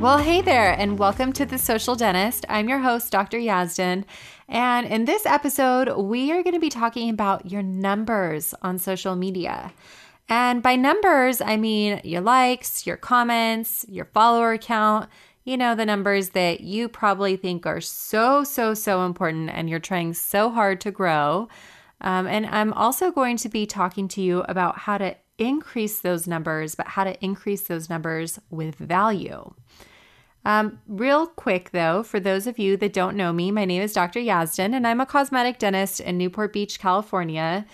Well, 0.00 0.18
hey 0.18 0.42
there, 0.42 0.78
and 0.78 0.96
welcome 0.96 1.32
to 1.32 1.44
The 1.44 1.58
Social 1.58 1.96
Dentist. 1.96 2.46
I'm 2.48 2.68
your 2.68 2.78
host, 2.78 3.10
Dr. 3.10 3.36
Yazdan. 3.36 4.04
And 4.48 4.86
in 4.86 5.06
this 5.06 5.26
episode, 5.26 5.92
we 5.96 6.30
are 6.30 6.44
going 6.44 6.54
to 6.54 6.60
be 6.60 6.68
talking 6.68 7.10
about 7.10 7.50
your 7.50 7.64
numbers 7.64 8.54
on 8.62 8.78
social 8.78 9.16
media. 9.16 9.72
And 10.28 10.62
by 10.62 10.76
numbers, 10.76 11.40
I 11.40 11.56
mean 11.56 12.00
your 12.04 12.20
likes, 12.20 12.86
your 12.86 12.96
comments, 12.96 13.84
your 13.88 14.04
follower 14.04 14.56
count, 14.56 15.10
you 15.44 15.56
know, 15.56 15.74
the 15.74 15.84
numbers 15.84 16.28
that 16.28 16.60
you 16.60 16.88
probably 16.88 17.36
think 17.36 17.66
are 17.66 17.80
so, 17.80 18.44
so, 18.44 18.74
so 18.74 19.04
important 19.04 19.50
and 19.50 19.68
you're 19.68 19.80
trying 19.80 20.14
so 20.14 20.48
hard 20.50 20.80
to 20.82 20.92
grow. 20.92 21.48
Um, 22.00 22.28
and 22.28 22.46
I'm 22.46 22.72
also 22.72 23.10
going 23.10 23.36
to 23.38 23.48
be 23.48 23.66
talking 23.66 24.06
to 24.08 24.20
you 24.20 24.44
about 24.48 24.78
how 24.78 24.98
to 24.98 25.16
increase 25.38 26.00
those 26.00 26.26
numbers, 26.26 26.74
but 26.74 26.88
how 26.88 27.04
to 27.04 27.24
increase 27.24 27.62
those 27.62 27.88
numbers 27.88 28.38
with 28.50 28.74
value. 28.74 29.54
Um, 30.44 30.80
real 30.86 31.26
quick 31.26 31.70
though, 31.70 32.02
for 32.02 32.20
those 32.20 32.46
of 32.46 32.58
you 32.58 32.76
that 32.78 32.92
don't 32.92 33.16
know 33.16 33.32
me, 33.32 33.50
my 33.50 33.64
name 33.64 33.82
is 33.82 33.92
Dr. 33.92 34.20
Yazdan 34.20 34.74
and 34.74 34.86
I'm 34.86 35.00
a 35.00 35.06
cosmetic 35.06 35.58
dentist 35.58 36.00
in 36.00 36.16
Newport 36.16 36.52
Beach, 36.52 36.78
California. 36.78 37.66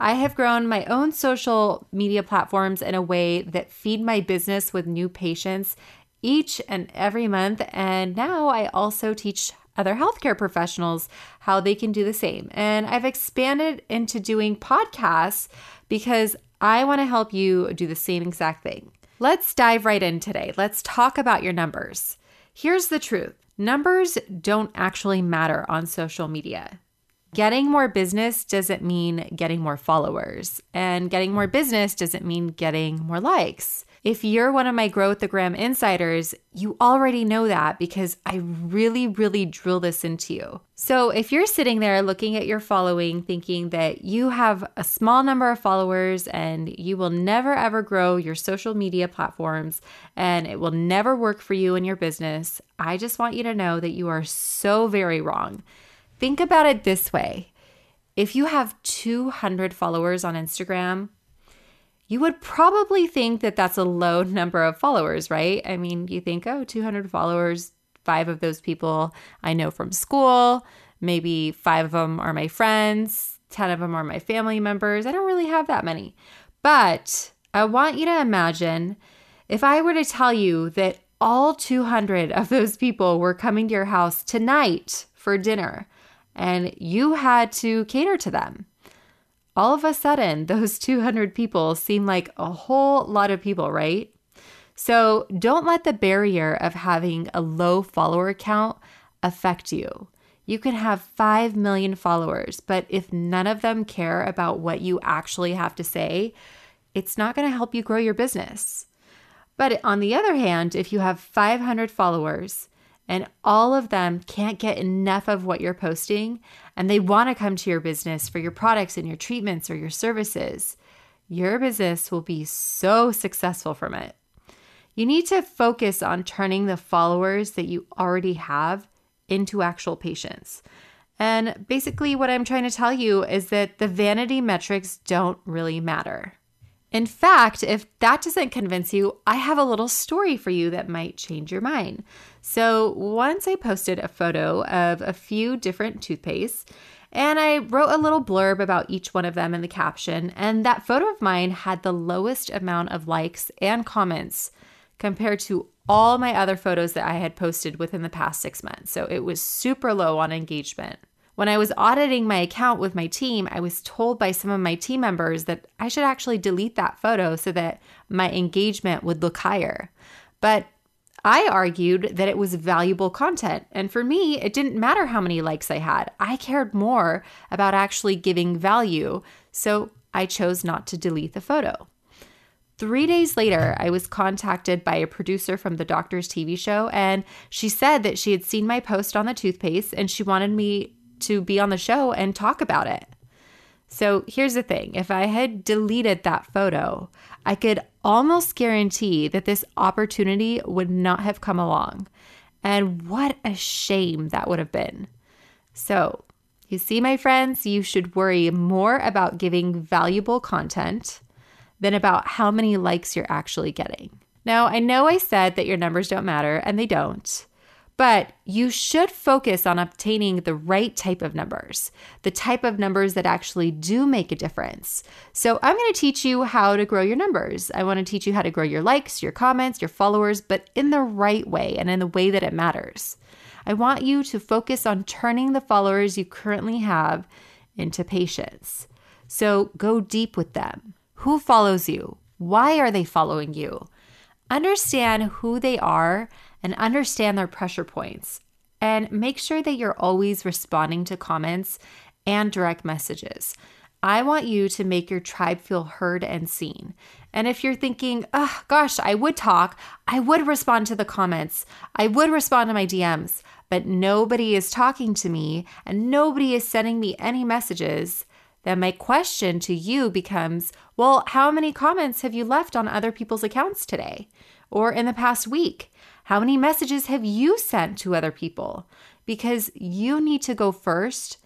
I 0.00 0.14
have 0.14 0.34
grown 0.34 0.66
my 0.66 0.84
own 0.86 1.12
social 1.12 1.86
media 1.92 2.22
platforms 2.22 2.82
in 2.82 2.94
a 2.94 3.02
way 3.02 3.42
that 3.42 3.70
feed 3.70 4.02
my 4.02 4.20
business 4.20 4.72
with 4.72 4.86
new 4.86 5.08
patients 5.08 5.76
each 6.22 6.60
and 6.68 6.90
every 6.94 7.28
month. 7.28 7.62
And 7.68 8.16
now 8.16 8.48
I 8.48 8.68
also 8.68 9.14
teach 9.14 9.52
other 9.76 9.94
healthcare 9.94 10.36
professionals 10.36 11.08
how 11.40 11.60
they 11.60 11.74
can 11.74 11.92
do 11.92 12.04
the 12.04 12.12
same. 12.12 12.48
And 12.52 12.86
I've 12.86 13.04
expanded 13.04 13.82
into 13.88 14.20
doing 14.20 14.56
podcasts 14.56 15.48
because 15.88 16.36
I 16.62 16.84
want 16.84 17.00
to 17.00 17.06
help 17.06 17.32
you 17.32 17.74
do 17.74 17.88
the 17.88 17.96
same 17.96 18.22
exact 18.22 18.62
thing. 18.62 18.92
Let's 19.18 19.52
dive 19.52 19.84
right 19.84 20.02
in 20.02 20.20
today. 20.20 20.52
Let's 20.56 20.80
talk 20.82 21.18
about 21.18 21.42
your 21.42 21.52
numbers. 21.52 22.18
Here's 22.54 22.86
the 22.86 23.00
truth 23.00 23.34
numbers 23.58 24.16
don't 24.40 24.70
actually 24.74 25.22
matter 25.22 25.66
on 25.68 25.86
social 25.86 26.28
media. 26.28 26.78
Getting 27.34 27.68
more 27.68 27.88
business 27.88 28.44
doesn't 28.44 28.82
mean 28.82 29.28
getting 29.34 29.60
more 29.60 29.76
followers, 29.76 30.62
and 30.72 31.10
getting 31.10 31.32
more 31.32 31.48
business 31.48 31.96
doesn't 31.96 32.24
mean 32.24 32.48
getting 32.48 32.96
more 33.00 33.18
likes. 33.20 33.84
If 34.04 34.24
you're 34.24 34.50
one 34.50 34.66
of 34.66 34.74
my 34.74 34.88
Grow 34.88 35.10
with 35.10 35.20
the 35.20 35.28
Gram 35.28 35.54
insiders, 35.54 36.34
you 36.52 36.76
already 36.80 37.24
know 37.24 37.46
that 37.46 37.78
because 37.78 38.16
I 38.26 38.38
really, 38.38 39.06
really 39.06 39.46
drill 39.46 39.78
this 39.78 40.04
into 40.04 40.34
you. 40.34 40.60
So 40.74 41.10
if 41.10 41.30
you're 41.30 41.46
sitting 41.46 41.78
there 41.78 42.02
looking 42.02 42.34
at 42.34 42.48
your 42.48 42.58
following, 42.58 43.22
thinking 43.22 43.70
that 43.70 44.04
you 44.04 44.30
have 44.30 44.68
a 44.76 44.82
small 44.82 45.22
number 45.22 45.52
of 45.52 45.60
followers 45.60 46.26
and 46.26 46.76
you 46.76 46.96
will 46.96 47.10
never 47.10 47.54
ever 47.54 47.80
grow 47.80 48.16
your 48.16 48.34
social 48.34 48.74
media 48.74 49.06
platforms 49.06 49.80
and 50.16 50.48
it 50.48 50.58
will 50.58 50.72
never 50.72 51.14
work 51.14 51.40
for 51.40 51.54
you 51.54 51.76
in 51.76 51.84
your 51.84 51.94
business, 51.94 52.60
I 52.80 52.96
just 52.96 53.20
want 53.20 53.36
you 53.36 53.44
to 53.44 53.54
know 53.54 53.78
that 53.78 53.90
you 53.90 54.08
are 54.08 54.24
so 54.24 54.88
very 54.88 55.20
wrong. 55.20 55.62
Think 56.18 56.40
about 56.40 56.66
it 56.66 56.82
this 56.82 57.12
way 57.12 57.52
if 58.16 58.34
you 58.34 58.46
have 58.46 58.80
200 58.82 59.72
followers 59.72 60.24
on 60.24 60.34
Instagram, 60.34 61.08
you 62.08 62.20
would 62.20 62.40
probably 62.40 63.06
think 63.06 63.40
that 63.40 63.56
that's 63.56 63.78
a 63.78 63.84
low 63.84 64.22
number 64.22 64.62
of 64.62 64.78
followers, 64.78 65.30
right? 65.30 65.62
I 65.64 65.76
mean, 65.76 66.08
you 66.08 66.20
think, 66.20 66.46
oh, 66.46 66.64
200 66.64 67.10
followers, 67.10 67.72
five 68.04 68.28
of 68.28 68.40
those 68.40 68.60
people 68.60 69.14
I 69.42 69.52
know 69.52 69.70
from 69.70 69.92
school, 69.92 70.66
maybe 71.00 71.52
five 71.52 71.86
of 71.86 71.92
them 71.92 72.20
are 72.20 72.32
my 72.32 72.48
friends, 72.48 73.38
10 73.50 73.70
of 73.70 73.80
them 73.80 73.94
are 73.94 74.04
my 74.04 74.18
family 74.18 74.60
members. 74.60 75.06
I 75.06 75.12
don't 75.12 75.26
really 75.26 75.46
have 75.46 75.66
that 75.66 75.84
many. 75.84 76.16
But 76.62 77.32
I 77.54 77.64
want 77.64 77.98
you 77.98 78.06
to 78.06 78.20
imagine 78.20 78.96
if 79.48 79.62
I 79.62 79.82
were 79.82 79.94
to 79.94 80.04
tell 80.04 80.32
you 80.32 80.70
that 80.70 80.98
all 81.20 81.54
200 81.54 82.32
of 82.32 82.48
those 82.48 82.76
people 82.76 83.20
were 83.20 83.34
coming 83.34 83.68
to 83.68 83.74
your 83.74 83.84
house 83.84 84.24
tonight 84.24 85.06
for 85.14 85.38
dinner 85.38 85.86
and 86.34 86.74
you 86.78 87.14
had 87.14 87.52
to 87.52 87.84
cater 87.84 88.16
to 88.16 88.30
them 88.30 88.66
all 89.56 89.74
of 89.74 89.84
a 89.84 89.94
sudden, 89.94 90.46
those 90.46 90.78
200 90.78 91.34
people 91.34 91.74
seem 91.74 92.06
like 92.06 92.30
a 92.36 92.52
whole 92.52 93.04
lot 93.04 93.30
of 93.30 93.40
people, 93.40 93.70
right? 93.70 94.12
So 94.74 95.26
don't 95.38 95.66
let 95.66 95.84
the 95.84 95.92
barrier 95.92 96.54
of 96.54 96.74
having 96.74 97.28
a 97.34 97.40
low 97.40 97.82
follower 97.82 98.32
count 98.34 98.78
affect 99.22 99.72
you. 99.72 100.08
You 100.44 100.58
can 100.58 100.74
have 100.74 101.00
5 101.00 101.54
million 101.54 101.94
followers, 101.94 102.58
but 102.58 102.86
if 102.88 103.12
none 103.12 103.46
of 103.46 103.60
them 103.60 103.84
care 103.84 104.24
about 104.24 104.58
what 104.58 104.80
you 104.80 104.98
actually 105.02 105.52
have 105.52 105.74
to 105.76 105.84
say, 105.84 106.34
it's 106.94 107.16
not 107.16 107.36
going 107.36 107.48
to 107.48 107.56
help 107.56 107.74
you 107.74 107.82
grow 107.82 107.98
your 107.98 108.14
business. 108.14 108.86
But 109.56 109.80
on 109.84 110.00
the 110.00 110.14
other 110.14 110.34
hand, 110.34 110.74
if 110.74 110.92
you 110.92 110.98
have 110.98 111.20
500 111.20 111.90
followers 111.90 112.68
and 113.12 113.26
all 113.44 113.74
of 113.74 113.90
them 113.90 114.20
can't 114.20 114.58
get 114.58 114.78
enough 114.78 115.28
of 115.28 115.44
what 115.44 115.60
you're 115.60 115.74
posting 115.74 116.40
and 116.74 116.88
they 116.88 116.98
want 116.98 117.28
to 117.28 117.34
come 117.34 117.56
to 117.56 117.68
your 117.68 117.78
business 117.78 118.30
for 118.30 118.38
your 118.38 118.50
products 118.50 118.96
and 118.96 119.06
your 119.06 119.18
treatments 119.18 119.68
or 119.68 119.76
your 119.76 119.90
services, 119.90 120.78
your 121.28 121.58
business 121.58 122.10
will 122.10 122.22
be 122.22 122.42
so 122.42 123.12
successful 123.12 123.74
from 123.74 123.92
it. 123.92 124.16
You 124.94 125.04
need 125.04 125.26
to 125.26 125.42
focus 125.42 126.02
on 126.02 126.24
turning 126.24 126.64
the 126.64 126.78
followers 126.78 127.50
that 127.50 127.66
you 127.66 127.86
already 127.98 128.32
have 128.32 128.88
into 129.28 129.60
actual 129.60 129.94
patients. 129.94 130.62
And 131.18 131.66
basically, 131.68 132.16
what 132.16 132.30
I'm 132.30 132.46
trying 132.46 132.64
to 132.64 132.70
tell 132.70 132.94
you 132.94 133.24
is 133.24 133.50
that 133.50 133.76
the 133.76 133.88
vanity 133.88 134.40
metrics 134.40 134.96
don't 134.96 135.38
really 135.44 135.80
matter. 135.80 136.38
In 136.92 137.06
fact, 137.06 137.62
if 137.62 137.86
that 138.00 138.20
doesn't 138.20 138.50
convince 138.50 138.92
you, 138.92 139.16
I 139.26 139.36
have 139.36 139.56
a 139.56 139.64
little 139.64 139.88
story 139.88 140.36
for 140.36 140.50
you 140.50 140.68
that 140.70 140.90
might 140.90 141.16
change 141.16 141.50
your 141.50 141.62
mind. 141.62 142.04
So, 142.42 142.92
once 142.92 143.48
I 143.48 143.56
posted 143.56 143.98
a 143.98 144.08
photo 144.08 144.62
of 144.64 145.00
a 145.00 145.14
few 145.14 145.56
different 145.56 146.02
toothpastes, 146.02 146.66
and 147.10 147.38
I 147.38 147.58
wrote 147.58 147.90
a 147.90 147.98
little 147.98 148.22
blurb 148.22 148.58
about 148.58 148.90
each 148.90 149.14
one 149.14 149.24
of 149.24 149.34
them 149.34 149.54
in 149.54 149.62
the 149.62 149.68
caption, 149.68 150.30
and 150.36 150.66
that 150.66 150.86
photo 150.86 151.10
of 151.10 151.22
mine 151.22 151.52
had 151.52 151.82
the 151.82 151.92
lowest 151.92 152.50
amount 152.50 152.90
of 152.90 153.08
likes 153.08 153.50
and 153.62 153.86
comments 153.86 154.50
compared 154.98 155.40
to 155.40 155.68
all 155.88 156.18
my 156.18 156.34
other 156.34 156.56
photos 156.56 156.92
that 156.92 157.08
I 157.08 157.14
had 157.14 157.36
posted 157.36 157.78
within 157.78 158.02
the 158.02 158.08
past 158.10 158.40
six 158.42 158.62
months. 158.62 158.90
So, 158.92 159.06
it 159.06 159.20
was 159.20 159.40
super 159.40 159.94
low 159.94 160.18
on 160.18 160.30
engagement. 160.30 160.98
When 161.34 161.48
I 161.48 161.56
was 161.56 161.72
auditing 161.76 162.26
my 162.26 162.38
account 162.38 162.78
with 162.78 162.94
my 162.94 163.06
team, 163.06 163.48
I 163.50 163.60
was 163.60 163.80
told 163.82 164.18
by 164.18 164.32
some 164.32 164.50
of 164.50 164.60
my 164.60 164.74
team 164.74 165.00
members 165.00 165.44
that 165.44 165.66
I 165.80 165.88
should 165.88 166.04
actually 166.04 166.38
delete 166.38 166.76
that 166.76 166.98
photo 166.98 167.36
so 167.36 167.52
that 167.52 167.80
my 168.08 168.30
engagement 168.30 169.02
would 169.02 169.22
look 169.22 169.38
higher. 169.38 169.90
But 170.40 170.66
I 171.24 171.48
argued 171.50 172.16
that 172.16 172.28
it 172.28 172.36
was 172.36 172.54
valuable 172.54 173.08
content. 173.08 173.66
And 173.72 173.90
for 173.90 174.04
me, 174.04 174.40
it 174.40 174.52
didn't 174.52 174.78
matter 174.78 175.06
how 175.06 175.20
many 175.20 175.40
likes 175.40 175.70
I 175.70 175.78
had. 175.78 176.10
I 176.18 176.36
cared 176.36 176.74
more 176.74 177.24
about 177.50 177.74
actually 177.74 178.16
giving 178.16 178.58
value. 178.58 179.22
So 179.52 179.90
I 180.12 180.26
chose 180.26 180.64
not 180.64 180.86
to 180.88 180.98
delete 180.98 181.32
the 181.32 181.40
photo. 181.40 181.88
Three 182.76 183.06
days 183.06 183.36
later, 183.36 183.76
I 183.78 183.90
was 183.90 184.08
contacted 184.08 184.82
by 184.82 184.96
a 184.96 185.06
producer 185.06 185.56
from 185.56 185.76
the 185.76 185.84
doctor's 185.84 186.28
TV 186.28 186.58
show, 186.58 186.88
and 186.88 187.22
she 187.48 187.68
said 187.68 188.02
that 188.02 188.18
she 188.18 188.32
had 188.32 188.44
seen 188.44 188.66
my 188.66 188.80
post 188.80 189.14
on 189.16 189.26
the 189.26 189.34
toothpaste 189.34 189.94
and 189.96 190.10
she 190.10 190.24
wanted 190.24 190.50
me 190.50 190.96
to 191.22 191.40
be 191.40 191.58
on 191.58 191.70
the 191.70 191.76
show 191.76 192.12
and 192.12 192.34
talk 192.34 192.60
about 192.60 192.86
it. 192.86 193.06
So 193.88 194.24
here's 194.26 194.54
the 194.54 194.62
thing 194.62 194.94
if 194.94 195.10
I 195.10 195.26
had 195.26 195.64
deleted 195.64 196.22
that 196.22 196.46
photo, 196.52 197.10
I 197.44 197.54
could 197.54 197.80
almost 198.02 198.54
guarantee 198.54 199.28
that 199.28 199.44
this 199.44 199.64
opportunity 199.76 200.60
would 200.64 200.90
not 200.90 201.20
have 201.20 201.40
come 201.40 201.58
along. 201.58 202.08
And 202.64 203.08
what 203.08 203.36
a 203.44 203.54
shame 203.54 204.28
that 204.28 204.48
would 204.48 204.58
have 204.58 204.72
been. 204.72 205.08
So, 205.74 206.24
you 206.68 206.78
see, 206.78 207.00
my 207.00 207.16
friends, 207.16 207.66
you 207.66 207.82
should 207.82 208.16
worry 208.16 208.50
more 208.50 208.96
about 208.98 209.38
giving 209.38 209.82
valuable 209.82 210.40
content 210.40 211.20
than 211.80 211.92
about 211.92 212.26
how 212.26 212.50
many 212.50 212.76
likes 212.76 213.14
you're 213.14 213.26
actually 213.28 213.72
getting. 213.72 214.20
Now, 214.44 214.66
I 214.66 214.78
know 214.78 215.06
I 215.06 215.18
said 215.18 215.56
that 215.56 215.66
your 215.66 215.76
numbers 215.76 216.08
don't 216.08 216.24
matter, 216.24 216.56
and 216.64 216.78
they 216.78 216.86
don't. 216.86 217.46
But 217.96 218.32
you 218.44 218.70
should 218.70 219.10
focus 219.10 219.66
on 219.66 219.78
obtaining 219.78 220.36
the 220.36 220.54
right 220.54 220.96
type 220.96 221.22
of 221.22 221.34
numbers, 221.34 221.92
the 222.22 222.30
type 222.30 222.64
of 222.64 222.78
numbers 222.78 223.14
that 223.14 223.26
actually 223.26 223.70
do 223.70 224.06
make 224.06 224.32
a 224.32 224.36
difference. 224.36 225.02
So, 225.32 225.58
I'm 225.62 225.76
going 225.76 225.92
to 225.92 226.00
teach 226.00 226.24
you 226.24 226.44
how 226.44 226.76
to 226.76 226.86
grow 226.86 227.02
your 227.02 227.16
numbers. 227.16 227.70
I 227.74 227.84
want 227.84 227.98
to 227.98 228.04
teach 228.04 228.26
you 228.26 228.32
how 228.32 228.42
to 228.42 228.50
grow 228.50 228.64
your 228.64 228.82
likes, 228.82 229.22
your 229.22 229.32
comments, 229.32 229.82
your 229.82 229.88
followers, 229.88 230.40
but 230.40 230.70
in 230.74 230.90
the 230.90 231.02
right 231.02 231.46
way 231.46 231.76
and 231.76 231.90
in 231.90 231.98
the 231.98 232.06
way 232.06 232.30
that 232.30 232.42
it 232.42 232.52
matters. 232.52 233.18
I 233.66 233.74
want 233.74 234.02
you 234.02 234.24
to 234.24 234.40
focus 234.40 234.86
on 234.86 235.04
turning 235.04 235.52
the 235.52 235.60
followers 235.60 236.18
you 236.18 236.24
currently 236.24 236.78
have 236.78 237.28
into 237.76 238.04
patients. 238.04 238.88
So, 239.28 239.70
go 239.76 240.00
deep 240.00 240.36
with 240.36 240.54
them. 240.54 240.94
Who 241.16 241.38
follows 241.38 241.88
you? 241.88 242.16
Why 242.38 242.78
are 242.78 242.90
they 242.90 243.04
following 243.04 243.54
you? 243.54 243.86
Understand 244.50 245.22
who 245.22 245.60
they 245.60 245.78
are 245.78 246.28
and 246.62 246.74
understand 246.74 247.36
their 247.36 247.46
pressure 247.46 247.84
points. 247.84 248.40
And 248.80 249.10
make 249.12 249.38
sure 249.38 249.62
that 249.62 249.74
you're 249.74 249.98
always 249.98 250.44
responding 250.44 251.04
to 251.04 251.16
comments 251.16 251.78
and 252.26 252.50
direct 252.50 252.84
messages. 252.84 253.54
I 254.02 254.22
want 254.22 254.46
you 254.46 254.68
to 254.68 254.84
make 254.84 255.10
your 255.10 255.20
tribe 255.20 255.60
feel 255.60 255.84
heard 255.84 256.24
and 256.24 256.50
seen. 256.50 256.94
And 257.32 257.46
if 257.46 257.62
you're 257.62 257.76
thinking, 257.76 258.26
oh, 258.34 258.62
gosh, 258.66 258.98
I 258.98 259.14
would 259.14 259.36
talk, 259.36 259.78
I 260.08 260.18
would 260.18 260.46
respond 260.46 260.88
to 260.88 260.96
the 260.96 261.04
comments, 261.04 261.64
I 261.94 262.08
would 262.08 262.30
respond 262.30 262.68
to 262.68 262.74
my 262.74 262.84
DMs, 262.84 263.42
but 263.70 263.86
nobody 263.86 264.56
is 264.56 264.70
talking 264.70 265.14
to 265.14 265.28
me 265.28 265.64
and 265.86 266.10
nobody 266.10 266.54
is 266.54 266.66
sending 266.66 266.98
me 266.98 267.14
any 267.18 267.44
messages, 267.44 268.26
then 268.64 268.80
my 268.80 268.92
question 268.92 269.58
to 269.60 269.74
you 269.74 270.10
becomes, 270.10 270.72
well, 270.96 271.24
how 271.28 271.50
many 271.50 271.72
comments 271.72 272.22
have 272.22 272.34
you 272.34 272.44
left 272.44 272.76
on 272.76 272.86
other 272.86 273.10
people's 273.10 273.42
accounts 273.42 273.86
today 273.86 274.28
or 274.70 274.92
in 274.92 275.06
the 275.06 275.12
past 275.12 275.46
week? 275.46 275.92
How 276.32 276.40
many 276.40 276.56
messages 276.56 277.08
have 277.08 277.26
you 277.26 277.58
sent 277.58 277.98
to 277.98 278.14
other 278.14 278.30
people? 278.30 278.86
Because 279.26 279.70
you 279.74 280.18
need 280.18 280.40
to 280.44 280.54
go 280.54 280.72
first 280.72 281.36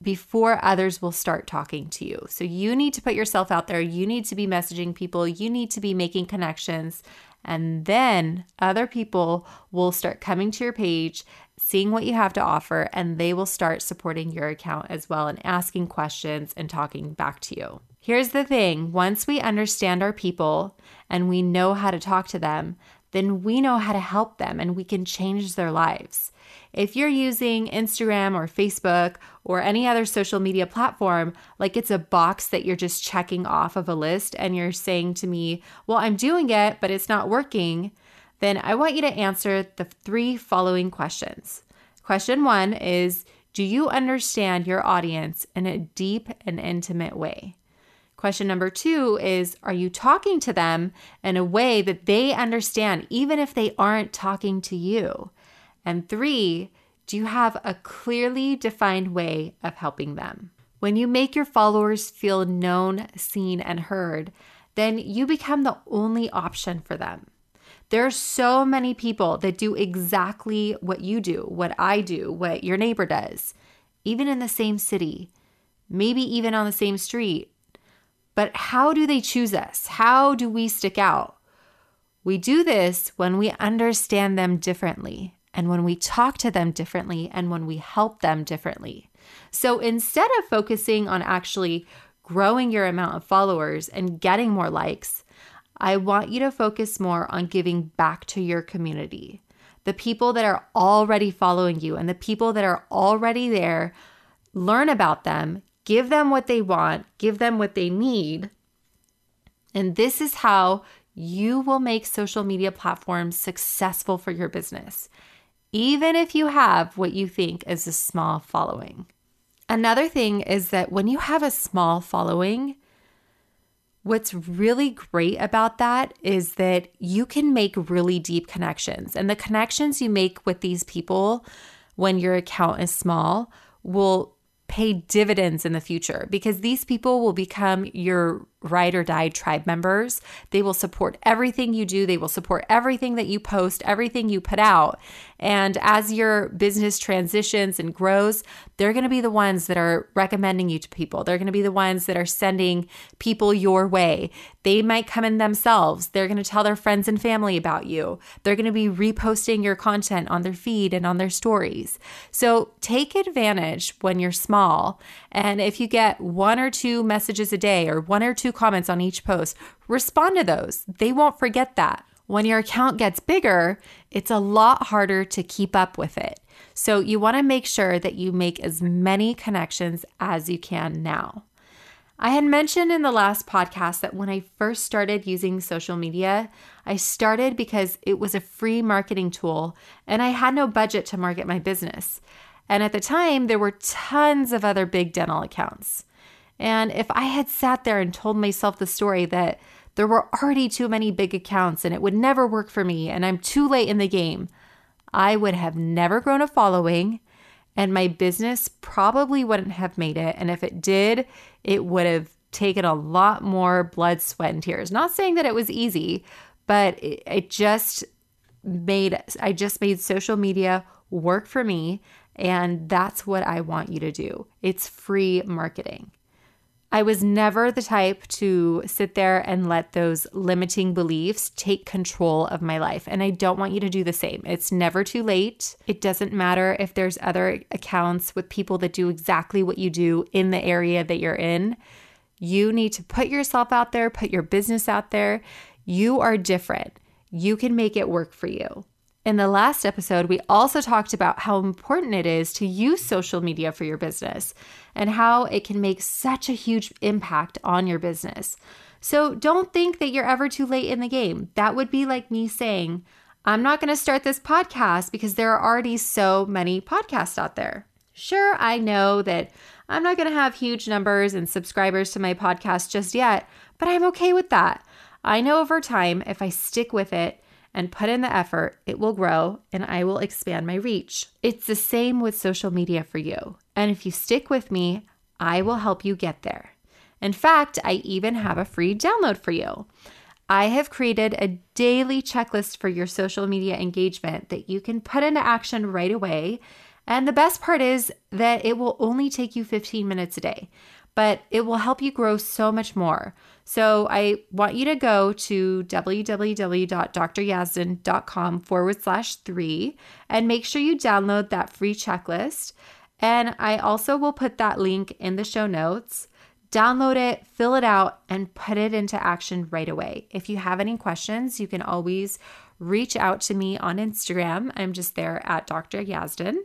before 0.00 0.58
others 0.64 1.02
will 1.02 1.12
start 1.12 1.46
talking 1.46 1.90
to 1.90 2.06
you. 2.06 2.24
So 2.30 2.42
you 2.42 2.74
need 2.74 2.94
to 2.94 3.02
put 3.02 3.12
yourself 3.12 3.50
out 3.50 3.66
there. 3.66 3.82
You 3.82 4.06
need 4.06 4.24
to 4.24 4.34
be 4.34 4.46
messaging 4.46 4.94
people. 4.94 5.28
You 5.28 5.50
need 5.50 5.70
to 5.72 5.82
be 5.82 5.92
making 5.92 6.26
connections. 6.28 7.02
And 7.44 7.84
then 7.84 8.46
other 8.58 8.86
people 8.86 9.46
will 9.70 9.92
start 9.92 10.22
coming 10.22 10.50
to 10.52 10.64
your 10.64 10.72
page, 10.72 11.24
seeing 11.58 11.90
what 11.90 12.06
you 12.06 12.14
have 12.14 12.32
to 12.32 12.40
offer, 12.40 12.88
and 12.94 13.18
they 13.18 13.34
will 13.34 13.44
start 13.44 13.82
supporting 13.82 14.32
your 14.32 14.48
account 14.48 14.86
as 14.88 15.10
well 15.10 15.28
and 15.28 15.44
asking 15.44 15.88
questions 15.88 16.54
and 16.56 16.70
talking 16.70 17.12
back 17.12 17.40
to 17.40 17.60
you. 17.60 17.82
Here's 18.00 18.30
the 18.30 18.44
thing 18.44 18.92
once 18.92 19.26
we 19.26 19.40
understand 19.40 20.02
our 20.02 20.14
people 20.14 20.78
and 21.10 21.28
we 21.28 21.42
know 21.42 21.74
how 21.74 21.90
to 21.90 22.00
talk 22.00 22.28
to 22.28 22.38
them, 22.38 22.76
then 23.12 23.42
we 23.42 23.60
know 23.60 23.78
how 23.78 23.92
to 23.92 24.00
help 24.00 24.38
them 24.38 24.58
and 24.58 24.74
we 24.74 24.84
can 24.84 25.04
change 25.04 25.54
their 25.54 25.70
lives. 25.70 26.32
If 26.72 26.96
you're 26.96 27.08
using 27.08 27.68
Instagram 27.68 28.34
or 28.34 28.46
Facebook 28.46 29.16
or 29.44 29.60
any 29.60 29.86
other 29.86 30.04
social 30.04 30.40
media 30.40 30.66
platform, 30.66 31.34
like 31.58 31.76
it's 31.76 31.90
a 31.90 31.98
box 31.98 32.48
that 32.48 32.64
you're 32.64 32.76
just 32.76 33.02
checking 33.02 33.46
off 33.46 33.76
of 33.76 33.88
a 33.88 33.94
list 33.94 34.34
and 34.38 34.56
you're 34.56 34.72
saying 34.72 35.14
to 35.14 35.26
me, 35.26 35.62
Well, 35.86 35.98
I'm 35.98 36.16
doing 36.16 36.50
it, 36.50 36.78
but 36.80 36.90
it's 36.90 37.08
not 37.08 37.28
working, 37.28 37.92
then 38.40 38.58
I 38.58 38.74
want 38.74 38.94
you 38.94 39.02
to 39.02 39.08
answer 39.08 39.66
the 39.76 39.84
three 39.84 40.36
following 40.36 40.90
questions. 40.90 41.62
Question 42.02 42.42
one 42.42 42.72
is 42.72 43.24
Do 43.52 43.62
you 43.62 43.88
understand 43.88 44.66
your 44.66 44.84
audience 44.84 45.46
in 45.54 45.66
a 45.66 45.78
deep 45.78 46.28
and 46.46 46.58
intimate 46.58 47.16
way? 47.16 47.54
Question 48.22 48.46
number 48.46 48.70
two 48.70 49.18
is 49.20 49.56
Are 49.64 49.72
you 49.72 49.90
talking 49.90 50.38
to 50.38 50.52
them 50.52 50.92
in 51.24 51.36
a 51.36 51.42
way 51.42 51.82
that 51.82 52.06
they 52.06 52.32
understand, 52.32 53.08
even 53.10 53.40
if 53.40 53.52
they 53.52 53.74
aren't 53.76 54.12
talking 54.12 54.60
to 54.60 54.76
you? 54.76 55.32
And 55.84 56.08
three, 56.08 56.70
do 57.08 57.16
you 57.16 57.24
have 57.24 57.60
a 57.64 57.74
clearly 57.74 58.54
defined 58.54 59.12
way 59.12 59.56
of 59.60 59.74
helping 59.74 60.14
them? 60.14 60.52
When 60.78 60.94
you 60.94 61.08
make 61.08 61.34
your 61.34 61.44
followers 61.44 62.10
feel 62.10 62.46
known, 62.46 63.08
seen, 63.16 63.60
and 63.60 63.80
heard, 63.80 64.30
then 64.76 64.98
you 64.98 65.26
become 65.26 65.64
the 65.64 65.78
only 65.88 66.30
option 66.30 66.78
for 66.78 66.96
them. 66.96 67.26
There 67.88 68.06
are 68.06 68.12
so 68.12 68.64
many 68.64 68.94
people 68.94 69.36
that 69.38 69.58
do 69.58 69.74
exactly 69.74 70.76
what 70.80 71.00
you 71.00 71.20
do, 71.20 71.40
what 71.48 71.74
I 71.76 72.02
do, 72.02 72.30
what 72.30 72.62
your 72.62 72.76
neighbor 72.76 73.04
does, 73.04 73.52
even 74.04 74.28
in 74.28 74.38
the 74.38 74.46
same 74.46 74.78
city, 74.78 75.32
maybe 75.90 76.22
even 76.22 76.54
on 76.54 76.66
the 76.66 76.70
same 76.70 76.96
street, 76.98 77.51
but 78.34 78.54
how 78.54 78.92
do 78.92 79.06
they 79.06 79.20
choose 79.20 79.54
us? 79.54 79.86
How 79.86 80.34
do 80.34 80.48
we 80.48 80.68
stick 80.68 80.98
out? 80.98 81.36
We 82.24 82.38
do 82.38 82.62
this 82.62 83.12
when 83.16 83.36
we 83.36 83.50
understand 83.58 84.38
them 84.38 84.58
differently 84.58 85.36
and 85.52 85.68
when 85.68 85.84
we 85.84 85.96
talk 85.96 86.38
to 86.38 86.50
them 86.50 86.70
differently 86.70 87.30
and 87.32 87.50
when 87.50 87.66
we 87.66 87.76
help 87.76 88.22
them 88.22 88.44
differently. 88.44 89.10
So 89.50 89.78
instead 89.78 90.30
of 90.38 90.44
focusing 90.46 91.08
on 91.08 91.22
actually 91.22 91.86
growing 92.22 92.70
your 92.70 92.86
amount 92.86 93.16
of 93.16 93.24
followers 93.24 93.88
and 93.88 94.20
getting 94.20 94.50
more 94.50 94.70
likes, 94.70 95.24
I 95.76 95.96
want 95.96 96.30
you 96.30 96.38
to 96.40 96.50
focus 96.50 97.00
more 97.00 97.30
on 97.32 97.46
giving 97.46 97.90
back 97.96 98.24
to 98.26 98.40
your 98.40 98.62
community. 98.62 99.42
The 99.84 99.92
people 99.92 100.32
that 100.34 100.44
are 100.44 100.66
already 100.76 101.30
following 101.30 101.80
you 101.80 101.96
and 101.96 102.08
the 102.08 102.14
people 102.14 102.52
that 102.52 102.64
are 102.64 102.84
already 102.90 103.48
there, 103.48 103.92
learn 104.54 104.88
about 104.88 105.24
them, 105.24 105.62
give 105.84 106.10
them 106.10 106.30
what 106.30 106.46
they 106.46 106.62
want, 106.62 107.06
give 107.18 107.38
them 107.38 107.58
what 107.58 107.74
they 107.74 107.90
need. 107.90 108.50
And 109.74 109.96
this 109.96 110.20
is 110.20 110.34
how 110.34 110.84
you 111.14 111.60
will 111.60 111.78
make 111.78 112.06
social 112.06 112.44
media 112.44 112.72
platforms 112.72 113.36
successful 113.36 114.18
for 114.18 114.30
your 114.30 114.48
business, 114.48 115.08
even 115.72 116.16
if 116.16 116.34
you 116.34 116.48
have 116.48 116.96
what 116.96 117.12
you 117.12 117.28
think 117.28 117.64
is 117.66 117.86
a 117.86 117.92
small 117.92 118.38
following. 118.38 119.06
Another 119.68 120.08
thing 120.08 120.40
is 120.42 120.70
that 120.70 120.92
when 120.92 121.06
you 121.06 121.18
have 121.18 121.42
a 121.42 121.50
small 121.50 122.00
following, 122.00 122.76
What's 124.04 124.34
really 124.34 124.90
great 124.90 125.36
about 125.40 125.78
that 125.78 126.14
is 126.22 126.54
that 126.54 126.88
you 126.98 127.24
can 127.24 127.54
make 127.54 127.74
really 127.76 128.18
deep 128.18 128.48
connections. 128.48 129.14
And 129.14 129.30
the 129.30 129.36
connections 129.36 130.02
you 130.02 130.10
make 130.10 130.44
with 130.44 130.60
these 130.60 130.82
people 130.82 131.46
when 131.94 132.18
your 132.18 132.34
account 132.34 132.80
is 132.80 132.90
small 132.90 133.52
will 133.84 134.34
pay 134.72 134.94
dividends 134.94 135.66
in 135.66 135.74
the 135.74 135.82
future 135.82 136.26
because 136.30 136.62
these 136.62 136.82
people 136.82 137.20
will 137.20 137.34
become 137.34 137.84
your 137.92 138.46
ride 138.62 138.94
or 138.94 139.04
die 139.04 139.28
tribe 139.28 139.66
members. 139.66 140.20
They 140.50 140.62
will 140.62 140.74
support 140.74 141.18
everything 141.22 141.74
you 141.74 141.84
do, 141.84 142.06
they 142.06 142.16
will 142.16 142.28
support 142.28 142.64
everything 142.68 143.16
that 143.16 143.26
you 143.26 143.40
post, 143.40 143.82
everything 143.84 144.28
you 144.28 144.40
put 144.40 144.58
out. 144.58 145.00
And 145.38 145.76
as 145.80 146.12
your 146.12 146.50
business 146.50 147.00
transitions 147.00 147.80
and 147.80 147.92
grows, 147.92 148.44
they're 148.76 148.92
going 148.92 149.02
to 149.02 149.08
be 149.08 149.20
the 149.20 149.30
ones 149.30 149.66
that 149.66 149.76
are 149.76 150.08
recommending 150.14 150.68
you 150.68 150.78
to 150.78 150.88
people. 150.88 151.24
They're 151.24 151.36
going 151.36 151.46
to 151.46 151.52
be 151.52 151.62
the 151.62 151.72
ones 151.72 152.06
that 152.06 152.16
are 152.16 152.24
sending 152.24 152.88
people 153.18 153.52
your 153.52 153.88
way. 153.88 154.30
They 154.62 154.82
might 154.82 155.08
come 155.08 155.24
in 155.24 155.38
themselves. 155.38 156.08
They're 156.08 156.28
going 156.28 156.36
to 156.36 156.48
tell 156.48 156.62
their 156.62 156.76
friends 156.76 157.08
and 157.08 157.20
family 157.20 157.56
about 157.56 157.86
you. 157.86 158.20
They're 158.42 158.54
going 158.54 158.66
to 158.66 158.72
be 158.72 158.88
reposting 158.88 159.64
your 159.64 159.74
content 159.74 160.30
on 160.30 160.42
their 160.42 160.52
feed 160.52 160.94
and 160.94 161.04
on 161.04 161.18
their 161.18 161.30
stories. 161.30 161.98
So 162.30 162.70
take 162.80 163.16
advantage 163.16 163.96
when 164.00 164.20
you're 164.20 164.30
small. 164.30 165.00
And 165.32 165.60
if 165.60 165.80
you 165.80 165.88
get 165.88 166.20
one 166.20 166.60
or 166.60 166.70
two 166.70 167.02
messages 167.02 167.52
a 167.52 167.58
day 167.58 167.88
or 167.88 168.00
one 168.00 168.22
or 168.22 168.34
two 168.34 168.51
comments 168.52 168.88
on 168.88 169.00
each 169.00 169.24
post. 169.24 169.56
Respond 169.88 170.36
to 170.36 170.44
those. 170.44 170.84
They 170.86 171.12
won't 171.12 171.38
forget 171.38 171.76
that. 171.76 172.04
When 172.26 172.46
your 172.46 172.58
account 172.58 172.98
gets 172.98 173.20
bigger, 173.20 173.78
it's 174.10 174.30
a 174.30 174.38
lot 174.38 174.84
harder 174.84 175.24
to 175.24 175.42
keep 175.42 175.74
up 175.74 175.98
with 175.98 176.16
it. 176.16 176.40
So 176.74 177.00
you 177.00 177.18
want 177.18 177.36
to 177.36 177.42
make 177.42 177.66
sure 177.66 177.98
that 177.98 178.14
you 178.14 178.32
make 178.32 178.60
as 178.60 178.80
many 178.80 179.34
connections 179.34 180.04
as 180.20 180.48
you 180.48 180.58
can 180.58 181.02
now. 181.02 181.44
I 182.18 182.30
had 182.30 182.44
mentioned 182.44 182.92
in 182.92 183.02
the 183.02 183.10
last 183.10 183.48
podcast 183.48 184.00
that 184.00 184.14
when 184.14 184.28
I 184.28 184.44
first 184.56 184.84
started 184.84 185.26
using 185.26 185.60
social 185.60 185.96
media, 185.96 186.50
I 186.86 186.94
started 186.94 187.56
because 187.56 187.98
it 188.02 188.18
was 188.18 188.34
a 188.34 188.40
free 188.40 188.80
marketing 188.80 189.32
tool 189.32 189.76
and 190.06 190.22
I 190.22 190.28
had 190.28 190.54
no 190.54 190.68
budget 190.68 191.04
to 191.06 191.16
market 191.16 191.48
my 191.48 191.58
business. 191.58 192.20
And 192.68 192.82
at 192.82 192.92
the 192.92 193.00
time, 193.00 193.48
there 193.48 193.58
were 193.58 193.72
tons 193.72 194.52
of 194.52 194.64
other 194.64 194.86
big 194.86 195.12
dental 195.12 195.42
accounts. 195.42 196.04
And 196.62 196.92
if 196.92 197.10
I 197.10 197.24
had 197.24 197.48
sat 197.48 197.82
there 197.82 197.98
and 197.98 198.14
told 198.14 198.36
myself 198.36 198.78
the 198.78 198.86
story 198.86 199.24
that 199.26 199.58
there 199.96 200.06
were 200.06 200.28
already 200.36 200.68
too 200.68 200.88
many 200.88 201.10
big 201.10 201.34
accounts 201.34 201.84
and 201.84 201.92
it 201.92 202.00
would 202.00 202.14
never 202.14 202.46
work 202.46 202.70
for 202.70 202.84
me 202.84 203.10
and 203.10 203.26
I'm 203.26 203.38
too 203.38 203.68
late 203.68 203.88
in 203.88 203.98
the 203.98 204.06
game, 204.06 204.48
I 205.12 205.34
would 205.34 205.54
have 205.54 205.74
never 205.74 206.20
grown 206.20 206.40
a 206.40 206.46
following 206.46 207.18
and 207.76 207.92
my 207.92 208.06
business 208.06 208.68
probably 208.68 209.42
wouldn't 209.42 209.72
have 209.72 209.98
made 209.98 210.16
it. 210.16 210.36
And 210.38 210.52
if 210.52 210.62
it 210.62 210.80
did, 210.80 211.26
it 211.64 211.84
would 211.84 212.06
have 212.06 212.30
taken 212.52 212.84
a 212.84 212.94
lot 212.94 213.42
more 213.42 213.82
blood, 213.82 214.22
sweat, 214.22 214.54
and 214.54 214.62
tears. 214.62 214.92
Not 214.92 215.10
saying 215.10 215.34
that 215.34 215.46
it 215.46 215.56
was 215.56 215.68
easy, 215.68 216.24
but 216.68 216.96
it, 217.02 217.50
just 217.50 218.04
made 218.62 219.20
I 219.40 219.52
just 219.52 219.80
made 219.80 219.98
social 219.98 220.36
media 220.36 220.84
work 221.10 221.48
for 221.48 221.64
me 221.64 222.02
and 222.36 222.88
that's 222.88 223.26
what 223.26 223.42
I 223.42 223.62
want 223.62 223.90
you 223.90 223.98
to 223.98 224.12
do. 224.12 224.46
It's 224.62 224.86
free 224.86 225.42
marketing. 225.44 226.12
I 226.94 227.00
was 227.02 227.24
never 227.24 227.72
the 227.72 227.80
type 227.80 228.28
to 228.28 228.82
sit 228.84 229.14
there 229.14 229.40
and 229.48 229.66
let 229.66 229.92
those 229.92 230.26
limiting 230.34 230.92
beliefs 230.92 231.50
take 231.56 231.86
control 231.86 232.46
of 232.48 232.60
my 232.60 232.76
life. 232.76 233.04
And 233.06 233.22
I 233.22 233.30
don't 233.30 233.58
want 233.58 233.72
you 233.72 233.80
to 233.80 233.88
do 233.88 234.04
the 234.04 234.12
same. 234.12 234.42
It's 234.44 234.70
never 234.70 235.02
too 235.02 235.22
late. 235.22 235.74
It 235.86 236.02
doesn't 236.02 236.34
matter 236.34 236.76
if 236.78 236.92
there's 236.92 237.16
other 237.22 237.62
accounts 237.70 238.34
with 238.34 238.50
people 238.50 238.76
that 238.78 238.92
do 238.92 239.08
exactly 239.08 239.62
what 239.62 239.78
you 239.78 239.88
do 239.88 240.26
in 240.32 240.50
the 240.50 240.62
area 240.62 241.02
that 241.02 241.18
you're 241.18 241.34
in. 241.34 241.78
You 242.38 242.74
need 242.74 242.92
to 242.94 243.02
put 243.02 243.28
yourself 243.28 243.72
out 243.72 243.92
there, 243.92 244.10
put 244.10 244.30
your 244.30 244.42
business 244.42 244.86
out 244.86 245.12
there. 245.12 245.40
You 245.86 246.20
are 246.20 246.36
different. 246.36 246.92
You 247.30 247.56
can 247.56 247.74
make 247.74 247.96
it 247.96 248.10
work 248.10 248.34
for 248.34 248.48
you. 248.48 248.84
In 249.24 249.36
the 249.36 249.46
last 249.46 249.86
episode, 249.86 250.26
we 250.26 250.40
also 250.48 250.80
talked 250.80 251.14
about 251.14 251.38
how 251.38 251.60
important 251.60 252.12
it 252.12 252.26
is 252.26 252.52
to 252.54 252.66
use 252.66 253.04
social 253.04 253.40
media 253.40 253.70
for 253.70 253.84
your 253.84 253.96
business 253.96 254.52
and 254.96 255.10
how 255.10 255.44
it 255.44 255.62
can 255.62 255.80
make 255.80 256.02
such 256.02 256.48
a 256.48 256.54
huge 256.54 256.92
impact 257.00 257.56
on 257.62 257.86
your 257.86 258.00
business. 258.00 258.56
So 259.00 259.36
don't 259.36 259.72
think 259.72 260.00
that 260.00 260.10
you're 260.10 260.28
ever 260.28 260.48
too 260.48 260.66
late 260.66 260.90
in 260.90 260.98
the 260.98 261.08
game. 261.08 261.50
That 261.54 261.76
would 261.76 261.88
be 261.88 262.04
like 262.04 262.32
me 262.32 262.48
saying, 262.48 263.04
I'm 263.44 263.62
not 263.62 263.80
going 263.80 263.90
to 263.90 263.96
start 263.96 264.24
this 264.24 264.40
podcast 264.40 265.12
because 265.12 265.36
there 265.36 265.52
are 265.52 265.64
already 265.64 265.98
so 265.98 266.44
many 266.46 266.80
podcasts 266.80 267.38
out 267.38 267.54
there. 267.54 267.86
Sure, 268.12 268.56
I 268.58 268.78
know 268.78 269.22
that 269.22 269.52
I'm 269.88 270.02
not 270.02 270.16
going 270.16 270.28
to 270.28 270.34
have 270.34 270.54
huge 270.54 270.88
numbers 270.88 271.34
and 271.34 271.48
subscribers 271.48 272.10
to 272.12 272.20
my 272.20 272.34
podcast 272.34 272.90
just 272.90 273.14
yet, 273.14 273.48
but 273.78 273.88
I'm 273.88 274.04
okay 274.06 274.32
with 274.32 274.50
that. 274.50 274.84
I 275.24 275.40
know 275.40 275.60
over 275.60 275.80
time, 275.80 276.24
if 276.26 276.42
I 276.42 276.48
stick 276.48 276.92
with 276.92 277.12
it, 277.12 277.41
and 277.74 277.92
put 277.92 278.08
in 278.08 278.20
the 278.20 278.34
effort, 278.34 278.78
it 278.86 278.98
will 278.98 279.12
grow 279.12 279.60
and 279.72 279.84
I 279.84 280.04
will 280.04 280.18
expand 280.18 280.66
my 280.66 280.74
reach. 280.74 281.26
It's 281.42 281.66
the 281.66 281.74
same 281.74 282.20
with 282.20 282.36
social 282.36 282.70
media 282.70 283.04
for 283.04 283.18
you. 283.18 283.56
And 283.74 283.90
if 283.90 284.04
you 284.04 284.12
stick 284.12 284.50
with 284.50 284.70
me, 284.70 285.06
I 285.40 285.62
will 285.62 285.76
help 285.76 286.04
you 286.04 286.14
get 286.14 286.42
there. 286.42 286.72
In 287.20 287.32
fact, 287.32 287.78
I 287.84 287.94
even 288.04 288.34
have 288.34 288.58
a 288.58 288.64
free 288.64 288.94
download 288.94 289.38
for 289.38 289.52
you. 289.52 289.86
I 290.48 290.66
have 290.66 290.90
created 290.90 291.34
a 291.38 291.58
daily 291.74 292.20
checklist 292.20 292.76
for 292.76 292.88
your 292.88 293.06
social 293.06 293.46
media 293.46 293.76
engagement 293.76 294.50
that 294.50 294.68
you 294.68 294.80
can 294.80 295.00
put 295.00 295.22
into 295.22 295.44
action 295.44 295.90
right 295.90 296.12
away. 296.12 296.60
And 297.06 297.26
the 297.26 297.32
best 297.32 297.60
part 297.60 297.80
is 297.80 298.12
that 298.30 298.64
it 298.64 298.78
will 298.78 298.96
only 298.98 299.28
take 299.28 299.56
you 299.56 299.64
15 299.64 300.06
minutes 300.06 300.36
a 300.36 300.40
day 300.40 300.68
but 301.14 301.42
it 301.50 301.66
will 301.66 301.76
help 301.76 302.00
you 302.00 302.10
grow 302.10 302.38
so 302.38 302.72
much 302.72 302.96
more. 302.96 303.34
So 303.64 304.08
I 304.10 304.38
want 304.50 304.74
you 304.74 304.86
to 304.86 304.96
go 304.96 305.32
to 305.32 305.84
www.dryazdan.com 305.84 308.60
forward 308.60 309.02
slash 309.02 309.36
three 309.36 309.96
and 310.28 310.48
make 310.48 310.64
sure 310.64 310.82
you 310.82 310.96
download 310.96 311.50
that 311.50 311.72
free 311.72 311.94
checklist. 311.94 312.72
And 313.20 313.54
I 313.58 313.76
also 313.78 314.16
will 314.16 314.32
put 314.32 314.58
that 314.58 314.80
link 314.80 315.14
in 315.20 315.36
the 315.36 315.44
show 315.44 315.66
notes. 315.66 316.28
Download 316.70 317.16
it, 317.16 317.46
fill 317.46 317.74
it 317.74 317.84
out, 317.84 318.20
and 318.30 318.54
put 318.54 318.78
it 318.78 318.94
into 318.94 319.22
action 319.22 319.68
right 319.70 319.90
away. 319.90 320.26
If 320.30 320.48
you 320.48 320.56
have 320.56 320.80
any 320.80 320.96
questions, 320.96 321.60
you 321.60 321.68
can 321.68 321.82
always 321.82 322.38
reach 322.82 323.16
out 323.16 323.40
to 323.42 323.54
me 323.54 323.78
on 323.78 323.96
Instagram. 323.98 324.72
I'm 324.76 324.92
just 324.92 325.14
there 325.14 325.40
at 325.44 325.66
Dr. 325.66 326.02
Yazdan. 326.02 326.56